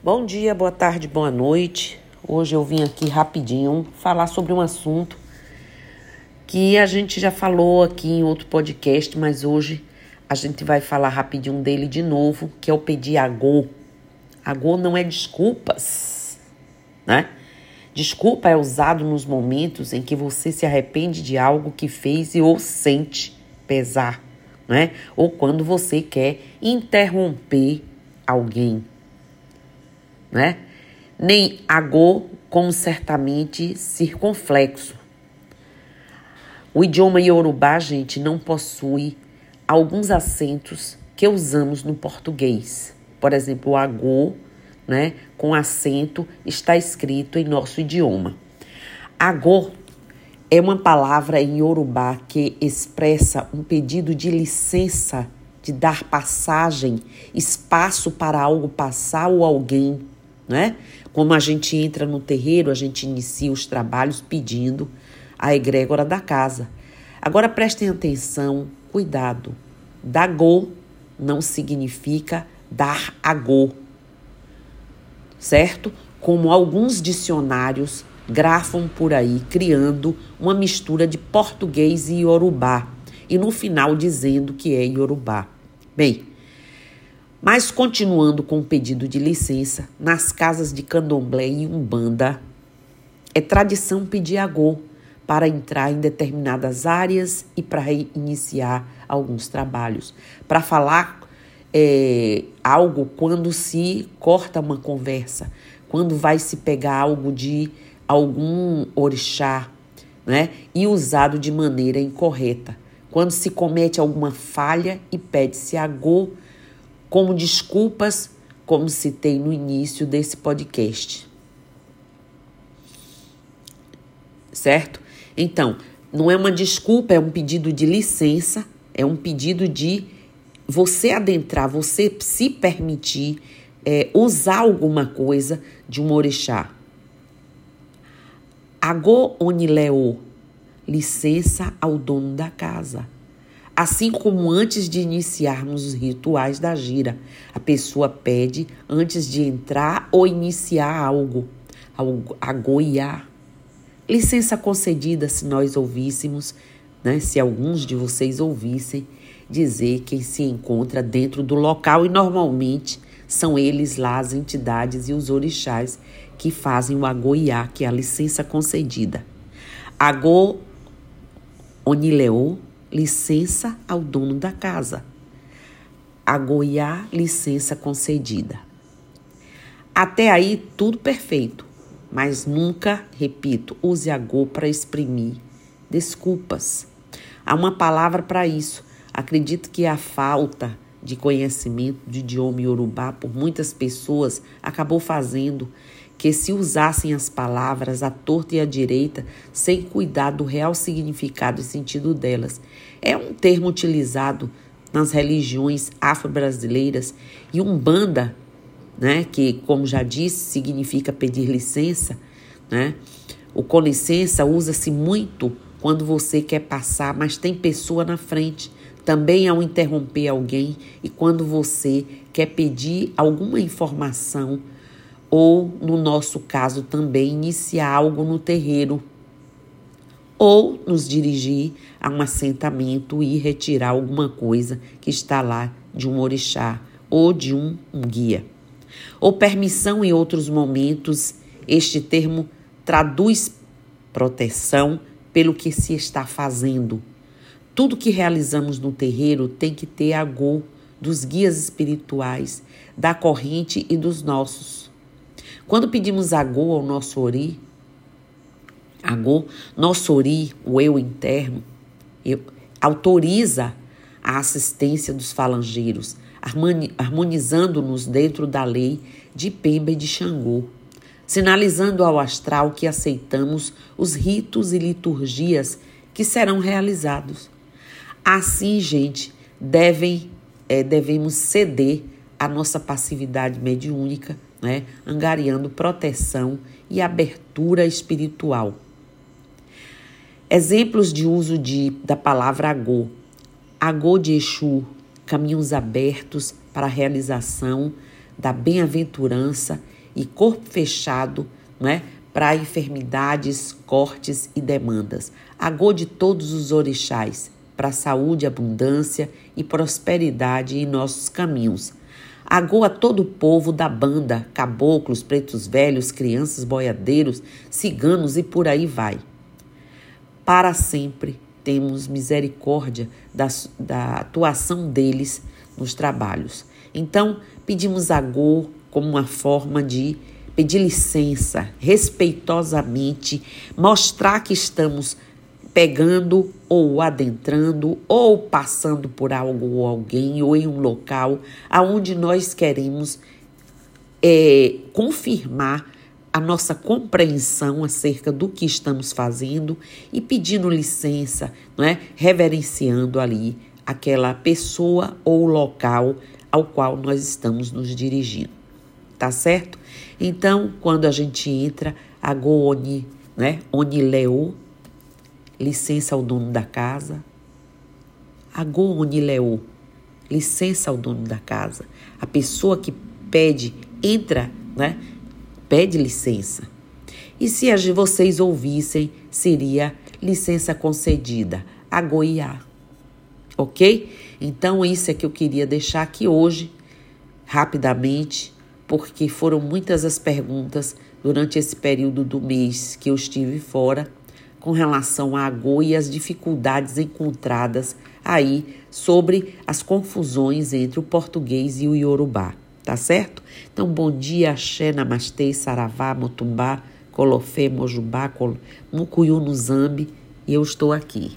Bom 0.00 0.24
dia, 0.24 0.54
boa 0.54 0.70
tarde, 0.70 1.08
boa 1.08 1.28
noite. 1.28 1.98
Hoje 2.26 2.54
eu 2.54 2.62
vim 2.62 2.84
aqui 2.84 3.08
rapidinho 3.08 3.84
falar 3.94 4.28
sobre 4.28 4.52
um 4.52 4.60
assunto 4.60 5.18
que 6.46 6.78
a 6.78 6.86
gente 6.86 7.18
já 7.18 7.32
falou 7.32 7.82
aqui 7.82 8.08
em 8.08 8.22
outro 8.22 8.46
podcast, 8.46 9.18
mas 9.18 9.42
hoje 9.42 9.84
a 10.28 10.36
gente 10.36 10.62
vai 10.62 10.80
falar 10.80 11.08
rapidinho 11.08 11.60
dele 11.62 11.88
de 11.88 12.00
novo, 12.00 12.48
que 12.60 12.70
é 12.70 12.74
o 12.74 12.78
pedir 12.78 13.16
agô. 13.16 13.66
Agô 14.44 14.76
não 14.76 14.96
é 14.96 15.02
desculpas, 15.02 16.38
né? 17.04 17.28
Desculpa 17.92 18.48
é 18.48 18.56
usado 18.56 19.04
nos 19.04 19.24
momentos 19.24 19.92
em 19.92 20.00
que 20.00 20.14
você 20.14 20.52
se 20.52 20.64
arrepende 20.64 21.24
de 21.24 21.36
algo 21.36 21.72
que 21.72 21.88
fez 21.88 22.36
e 22.36 22.40
ou 22.40 22.56
sente 22.60 23.36
pesar, 23.66 24.22
né? 24.68 24.92
Ou 25.16 25.28
quando 25.28 25.64
você 25.64 26.00
quer 26.00 26.38
interromper 26.62 27.82
alguém 28.24 28.84
né? 30.30 30.58
Nem 31.18 31.60
agô, 31.66 32.26
como 32.48 32.72
certamente 32.72 33.76
circunflexo. 33.76 34.94
O 36.72 36.84
idioma 36.84 37.20
iorubá, 37.20 37.78
gente, 37.78 38.20
não 38.20 38.38
possui 38.38 39.16
alguns 39.66 40.10
acentos 40.10 40.96
que 41.16 41.26
usamos 41.26 41.82
no 41.82 41.94
português. 41.94 42.94
Por 43.20 43.32
exemplo, 43.32 43.72
o 43.72 43.76
agô, 43.76 44.34
né, 44.86 45.14
com 45.36 45.54
acento, 45.54 46.26
está 46.46 46.76
escrito 46.76 47.38
em 47.38 47.44
nosso 47.44 47.80
idioma. 47.80 48.36
Agô 49.18 49.72
é 50.50 50.60
uma 50.60 50.78
palavra 50.78 51.40
em 51.40 51.58
iorubá 51.58 52.18
que 52.28 52.56
expressa 52.60 53.48
um 53.52 53.62
pedido 53.62 54.14
de 54.14 54.30
licença, 54.30 55.26
de 55.62 55.72
dar 55.72 56.04
passagem, 56.04 57.00
espaço 57.34 58.12
para 58.12 58.40
algo 58.40 58.68
passar 58.68 59.28
ou 59.28 59.44
alguém 59.44 60.06
né? 60.48 60.76
Como 61.12 61.34
a 61.34 61.38
gente 61.38 61.76
entra 61.76 62.06
no 62.06 62.18
terreiro, 62.18 62.70
a 62.70 62.74
gente 62.74 63.04
inicia 63.04 63.52
os 63.52 63.66
trabalhos 63.66 64.20
pedindo 64.20 64.88
a 65.38 65.54
egrégora 65.54 66.04
da 66.04 66.20
casa. 66.20 66.68
Agora 67.20 67.48
prestem 67.48 67.88
atenção, 67.88 68.68
cuidado. 68.90 69.54
Dagô 70.02 70.68
não 71.18 71.40
significa 71.40 72.46
dar 72.70 73.14
agô, 73.22 73.70
certo? 75.38 75.92
Como 76.20 76.50
alguns 76.52 77.02
dicionários 77.02 78.04
grafam 78.28 78.88
por 78.88 79.14
aí, 79.14 79.42
criando 79.48 80.16
uma 80.38 80.54
mistura 80.54 81.06
de 81.06 81.16
português 81.16 82.08
e 82.08 82.20
iorubá, 82.20 82.88
e 83.28 83.38
no 83.38 83.50
final 83.50 83.96
dizendo 83.96 84.52
que 84.52 84.74
é 84.74 84.86
iorubá. 84.86 85.46
Bem, 85.96 86.27
mas 87.40 87.70
continuando 87.70 88.42
com 88.42 88.58
o 88.58 88.64
pedido 88.64 89.06
de 89.06 89.18
licença, 89.18 89.88
nas 89.98 90.32
casas 90.32 90.72
de 90.72 90.82
candomblé 90.82 91.46
e 91.46 91.66
umbanda, 91.66 92.40
é 93.34 93.40
tradição 93.40 94.04
pedir 94.04 94.38
agô 94.38 94.78
para 95.26 95.46
entrar 95.46 95.92
em 95.92 96.00
determinadas 96.00 96.86
áreas 96.86 97.44
e 97.56 97.62
para 97.62 97.92
iniciar 97.92 98.88
alguns 99.06 99.46
trabalhos. 99.46 100.14
Para 100.48 100.60
falar 100.60 101.20
é, 101.72 102.44
algo 102.64 103.06
quando 103.16 103.52
se 103.52 104.08
corta 104.18 104.58
uma 104.58 104.78
conversa, 104.78 105.52
quando 105.88 106.16
vai 106.16 106.38
se 106.38 106.56
pegar 106.56 106.96
algo 106.96 107.30
de 107.30 107.70
algum 108.06 108.86
orixá, 108.94 109.68
né? 110.26 110.50
E 110.74 110.86
usado 110.86 111.38
de 111.38 111.52
maneira 111.52 112.00
incorreta. 112.00 112.76
Quando 113.10 113.30
se 113.30 113.50
comete 113.50 114.00
alguma 114.00 114.30
falha 114.30 115.00
e 115.12 115.18
pede-se 115.18 115.76
agô 115.76 116.30
como 117.08 117.34
desculpas, 117.34 118.30
como 118.66 118.88
citei 118.88 119.38
no 119.38 119.52
início 119.52 120.06
desse 120.06 120.36
podcast. 120.36 121.26
Certo? 124.52 125.00
Então, 125.36 125.78
não 126.12 126.30
é 126.30 126.36
uma 126.36 126.50
desculpa, 126.50 127.14
é 127.14 127.18
um 127.18 127.30
pedido 127.30 127.72
de 127.72 127.86
licença, 127.86 128.66
é 128.92 129.04
um 129.04 129.16
pedido 129.16 129.68
de 129.68 130.04
você 130.66 131.10
adentrar, 131.10 131.68
você 131.68 132.14
se 132.20 132.50
permitir 132.50 133.40
é, 133.84 134.10
usar 134.12 134.58
alguma 134.58 135.06
coisa 135.06 135.62
de 135.88 136.02
um 136.02 136.12
orixá. 136.12 136.70
Agô 138.80 139.34
onileo, 139.38 140.18
licença 140.86 141.72
ao 141.80 141.96
dono 141.96 142.34
da 142.34 142.50
casa. 142.50 143.06
Assim 143.78 144.10
como 144.10 144.50
antes 144.50 144.88
de 144.88 144.98
iniciarmos 144.98 145.86
os 145.86 145.94
rituais 145.94 146.58
da 146.58 146.74
gira, 146.74 147.16
a 147.54 147.60
pessoa 147.60 148.08
pede 148.08 148.66
antes 148.88 149.30
de 149.30 149.42
entrar 149.42 150.08
ou 150.10 150.26
iniciar 150.26 150.98
algo, 150.98 151.46
agoiar. 152.40 153.28
Licença 154.08 154.56
concedida 154.56 155.28
se 155.28 155.44
nós 155.44 155.76
ouvíssemos, 155.76 156.56
né, 157.04 157.20
se 157.20 157.38
alguns 157.38 157.86
de 157.86 157.94
vocês 157.94 158.40
ouvissem, 158.40 159.06
dizer 159.48 160.00
quem 160.00 160.22
se 160.22 160.42
encontra 160.42 161.00
dentro 161.00 161.40
do 161.40 161.54
local 161.54 162.04
e 162.04 162.08
normalmente 162.08 162.98
são 163.28 163.56
eles 163.56 163.96
lá 163.96 164.18
as 164.18 164.32
entidades 164.32 165.08
e 165.08 165.12
os 165.12 165.30
orixás 165.30 166.00
que 166.36 166.50
fazem 166.50 166.96
o 166.96 167.06
agoiá, 167.06 167.68
que 167.72 167.84
é 167.84 167.86
a 167.86 167.92
licença 167.92 168.42
concedida. 168.42 169.24
Agô 169.96 170.56
Onileô 171.84 172.58
licença 172.92 173.78
ao 173.86 174.00
dono 174.00 174.34
da 174.34 174.52
casa. 174.52 175.04
Agoiar, 176.24 177.08
licença 177.12 177.76
concedida. 177.76 178.60
Até 179.94 180.30
aí, 180.30 180.68
tudo 180.76 180.98
perfeito, 180.98 181.64
mas 182.10 182.46
nunca, 182.46 183.04
repito, 183.18 183.76
use 183.82 184.10
a 184.10 184.18
go 184.18 184.46
para 184.46 184.68
exprimir 184.68 185.36
desculpas. 185.90 186.86
Há 187.44 187.54
uma 187.54 187.76
palavra 187.76 188.22
para 188.22 188.46
isso. 188.46 188.84
Acredito 189.12 189.70
que 189.70 189.86
a 189.86 189.96
falta 189.96 190.78
de 191.02 191.16
conhecimento 191.16 191.98
de 192.06 192.20
idioma 192.20 192.60
iorubá 192.60 193.12
por 193.12 193.34
muitas 193.34 193.72
pessoas 193.72 194.42
acabou 194.62 195.00
fazendo 195.00 195.68
que 196.18 196.32
se 196.32 196.52
usassem 196.52 197.14
as 197.14 197.28
palavras 197.28 198.02
à 198.02 198.10
torta 198.10 198.56
e 198.56 198.60
à 198.60 198.66
direita 198.66 199.24
sem 199.52 199.82
cuidar 199.82 200.32
do 200.32 200.42
real 200.42 200.74
significado 200.74 201.60
e 201.60 201.64
sentido 201.64 202.12
delas. 202.12 202.60
É 203.00 203.16
um 203.16 203.32
termo 203.32 203.68
utilizado 203.68 204.50
nas 204.92 205.12
religiões 205.12 205.92
afro-brasileiras 206.00 207.14
e 207.54 207.60
umbanda, 207.60 208.34
né, 208.98 209.24
que 209.24 209.62
como 209.64 209.86
já 209.86 210.02
disse, 210.02 210.50
significa 210.50 211.12
pedir 211.12 211.46
licença, 211.46 212.18
né? 212.68 212.94
O 213.54 213.62
com 213.62 213.80
licença 213.80 214.44
usa-se 214.44 214.90
muito 214.90 215.52
quando 215.80 216.04
você 216.04 216.42
quer 216.42 216.60
passar, 216.60 217.16
mas 217.16 217.36
tem 217.36 217.54
pessoa 217.54 218.04
na 218.04 218.16
frente. 218.16 218.70
Também 219.04 219.48
ao 219.48 219.62
interromper 219.62 220.28
alguém 220.28 220.76
e 221.02 221.08
quando 221.08 221.44
você 221.44 222.04
quer 222.32 222.46
pedir 222.46 223.12
alguma 223.16 223.58
informação 223.58 224.60
ou, 225.30 225.70
no 225.80 225.96
nosso 225.96 226.40
caso 226.40 226.82
também, 226.82 227.32
iniciar 227.32 227.88
algo 227.88 228.24
no 228.24 228.38
terreiro, 228.38 229.02
ou 230.38 230.80
nos 230.86 231.08
dirigir 231.08 231.72
a 232.00 232.08
um 232.08 232.22
assentamento 232.22 233.22
e 233.22 233.38
retirar 233.38 233.90
alguma 233.90 234.28
coisa 234.28 234.80
que 235.00 235.10
está 235.10 235.42
lá 235.42 235.72
de 235.92 236.08
um 236.08 236.20
orixá 236.20 236.80
ou 237.10 237.32
de 237.32 237.54
um, 237.54 237.76
um 237.92 238.02
guia. 238.02 238.44
Ou 239.20 239.32
permissão 239.32 240.04
em 240.04 240.12
outros 240.12 240.48
momentos, 240.48 241.34
este 241.66 242.00
termo 242.00 242.48
traduz 242.84 243.54
proteção 244.12 245.00
pelo 245.32 245.52
que 245.52 245.72
se 245.72 245.94
está 245.94 246.24
fazendo. 246.24 247.02
Tudo 247.74 247.96
que 247.96 248.10
realizamos 248.10 248.78
no 248.78 248.92
terreiro 248.92 249.48
tem 249.48 249.74
que 249.74 249.86
ter 249.86 250.12
a 250.12 250.24
go 250.24 250.62
dos 251.00 251.24
guias 251.24 251.58
espirituais, 251.58 252.62
da 252.96 253.14
corrente 253.14 253.86
e 253.88 253.96
dos 253.96 254.22
nossos. 254.22 254.87
Quando 255.68 255.88
pedimos 255.88 256.32
agô 256.32 256.72
ao 256.72 256.82
nosso 256.82 257.20
ori, 257.20 257.60
agô, 259.02 259.44
nosso 259.76 260.14
ori, 260.14 260.54
o 260.64 260.80
eu 260.80 260.98
interno, 260.98 261.62
eu, 262.24 262.40
autoriza 262.80 263.74
a 264.24 264.38
assistência 264.38 265.12
dos 265.12 265.30
falangeiros, 265.30 266.16
harmonizando-nos 266.96 268.06
dentro 268.06 268.46
da 268.46 268.64
lei 268.64 268.98
de 269.34 269.50
Pemba 269.50 269.90
e 269.90 269.94
de 269.94 270.06
Xangô, 270.06 270.64
sinalizando 271.26 272.02
ao 272.02 272.18
astral 272.18 272.70
que 272.70 272.86
aceitamos 272.86 273.74
os 273.94 274.14
ritos 274.14 274.72
e 274.72 274.78
liturgias 274.78 275.78
que 276.14 276.24
serão 276.24 276.60
realizados. 276.60 277.50
Assim, 278.24 278.80
gente, 278.80 279.34
devem, 279.60 280.30
é, 280.66 280.82
devemos 280.82 281.34
ceder 281.34 282.04
a 282.38 282.46
nossa 282.46 282.78
passividade 282.78 283.58
mediúnica 283.58 284.36
né, 284.60 284.84
angariando 285.06 285.68
proteção 285.68 286.58
e 286.88 287.00
abertura 287.00 287.84
espiritual. 287.84 288.74
Exemplos 290.50 291.12
de 291.12 291.26
uso 291.26 291.58
de, 291.58 291.90
da 292.04 292.16
palavra 292.16 292.70
agô. 292.70 293.06
Agô 293.80 294.18
de 294.18 294.32
Exu, 294.32 294.84
caminhos 295.26 295.72
abertos 295.72 296.54
para 296.72 296.86
a 296.86 296.90
realização 296.90 297.92
da 298.36 298.52
bem-aventurança 298.52 299.80
e 300.16 300.24
corpo 300.24 300.68
fechado, 300.68 301.46
não 301.78 301.88
é? 301.88 302.02
Para 302.32 302.56
enfermidades, 302.56 303.76
cortes 303.86 304.48
e 304.54 304.60
demandas. 304.60 305.32
Agô 305.58 305.92
de 305.92 306.06
todos 306.06 306.52
os 306.52 306.72
orixás, 306.72 307.50
para 307.76 307.92
saúde, 307.92 308.46
abundância 308.46 309.30
e 309.56 309.62
prosperidade 309.62 310.78
em 310.78 310.86
nossos 310.86 311.28
caminhos. 311.28 311.92
Agô 312.50 312.82
a 312.82 312.88
todo 312.88 313.20
o 313.20 313.26
povo 313.26 313.70
da 313.70 313.90
banda, 313.90 314.48
caboclos, 314.54 315.22
pretos 315.22 315.66
velhos, 315.66 316.10
crianças, 316.10 316.64
boiadeiros, 316.64 317.42
ciganos 317.68 318.38
e 318.38 318.42
por 318.42 318.66
aí 318.66 318.86
vai. 318.86 319.18
Para 320.46 320.72
sempre 320.72 321.38
temos 321.62 322.08
misericórdia 322.08 323.06
da, 323.34 323.48
da 323.78 324.14
atuação 324.14 324.90
deles 324.90 325.42
nos 325.76 325.92
trabalhos. 325.92 326.64
Então, 326.94 327.40
pedimos 327.66 328.10
a 328.10 328.22
como 328.90 329.06
uma 329.06 329.26
forma 329.26 329.82
de 329.82 330.16
pedir 330.56 330.78
licença, 330.78 331.68
respeitosamente, 331.78 333.42
mostrar 333.76 334.40
que 334.40 334.54
estamos 334.54 335.18
pegando 335.72 336.52
ou 336.68 337.00
adentrando 337.00 337.98
ou 338.08 338.38
passando 338.38 339.08
por 339.08 339.32
algo 339.32 339.66
ou 339.66 339.86
alguém 339.86 340.42
ou 340.42 340.56
em 340.56 340.66
um 340.66 340.80
local 340.80 341.38
aonde 341.70 342.14
nós 342.14 342.52
queremos 342.54 343.18
é, 344.22 344.76
confirmar 344.92 345.86
a 346.32 346.40
nossa 346.40 346.74
compreensão 346.74 347.82
acerca 347.84 348.30
do 348.30 348.48
que 348.48 348.64
estamos 348.64 349.12
fazendo 349.12 349.76
e 350.12 350.20
pedindo 350.20 350.68
licença, 350.68 351.52
não 351.76 351.84
é? 351.84 351.98
Reverenciando 352.14 353.18
ali 353.18 353.56
aquela 353.86 354.34
pessoa 354.34 355.16
ou 355.24 355.46
local 355.46 356.16
ao 356.52 356.64
qual 356.64 356.96
nós 356.96 357.26
estamos 357.26 357.72
nos 357.72 357.94
dirigindo. 357.94 358.50
Tá 359.18 359.30
certo? 359.30 359.78
Então, 360.20 360.72
quando 360.80 361.06
a 361.06 361.10
gente 361.10 361.50
entra, 361.50 361.94
agoni, 362.22 363.06
né? 363.36 363.60
Onileo, 363.72 364.54
licença 365.58 366.14
ao 366.14 366.22
dono 366.22 366.50
da 366.50 366.62
casa. 366.62 367.22
Agonileo, 368.52 369.60
licença 370.30 370.90
ao 370.90 370.96
dono 370.96 371.24
da 371.24 371.38
casa. 371.38 371.84
A 372.20 372.26
pessoa 372.26 372.78
que 372.78 372.92
pede, 373.30 373.74
entra, 374.02 374.50
né? 374.76 374.98
Pede 375.68 375.98
licença. 375.98 376.62
E 377.40 377.48
se 377.48 377.70
as 377.70 377.82
de 377.82 377.92
vocês 377.92 378.40
ouvissem, 378.40 379.10
seria 379.30 379.94
licença 380.20 380.74
concedida, 380.74 381.64
agoiá. 381.90 382.60
Ok? 383.56 384.12
Então, 384.40 384.84
isso 384.84 385.10
é 385.10 385.14
que 385.14 385.26
eu 385.26 385.30
queria 385.30 385.66
deixar 385.66 386.02
aqui 386.02 386.26
hoje, 386.26 386.72
rapidamente, 387.44 388.52
porque 388.86 389.28
foram 389.28 389.60
muitas 389.60 390.04
as 390.04 390.18
perguntas 390.18 390.96
durante 391.22 391.58
esse 391.58 391.76
período 391.76 392.24
do 392.24 392.40
mês 392.40 392.96
que 392.96 393.10
eu 393.10 393.14
estive 393.14 393.58
fora 393.58 394.10
com 394.60 394.72
relação 394.72 395.36
à 395.36 395.46
Agô 395.46 395.82
e 395.82 395.94
as 395.94 396.10
dificuldades 396.10 396.98
encontradas 396.98 397.96
aí 398.24 398.76
sobre 398.90 399.56
as 399.66 399.82
confusões 399.82 400.72
entre 400.72 400.98
o 400.98 401.02
português 401.02 401.80
e 401.80 401.88
o 401.88 401.94
iorubá, 401.94 402.54
tá 402.84 402.96
certo? 402.96 403.42
Então, 403.72 403.86
bom 403.86 404.10
dia, 404.10 404.50
axé, 404.50 404.92
namastê, 404.92 405.52
saravá, 405.52 406.14
motumbá, 406.14 406.82
colofé, 407.12 407.68
mojubá, 407.68 408.30
mucuyu 408.92 409.40
no 409.40 409.54
zambi, 409.54 410.08
e 410.46 410.54
eu 410.54 410.62
estou 410.62 410.92
aqui. 410.92 411.36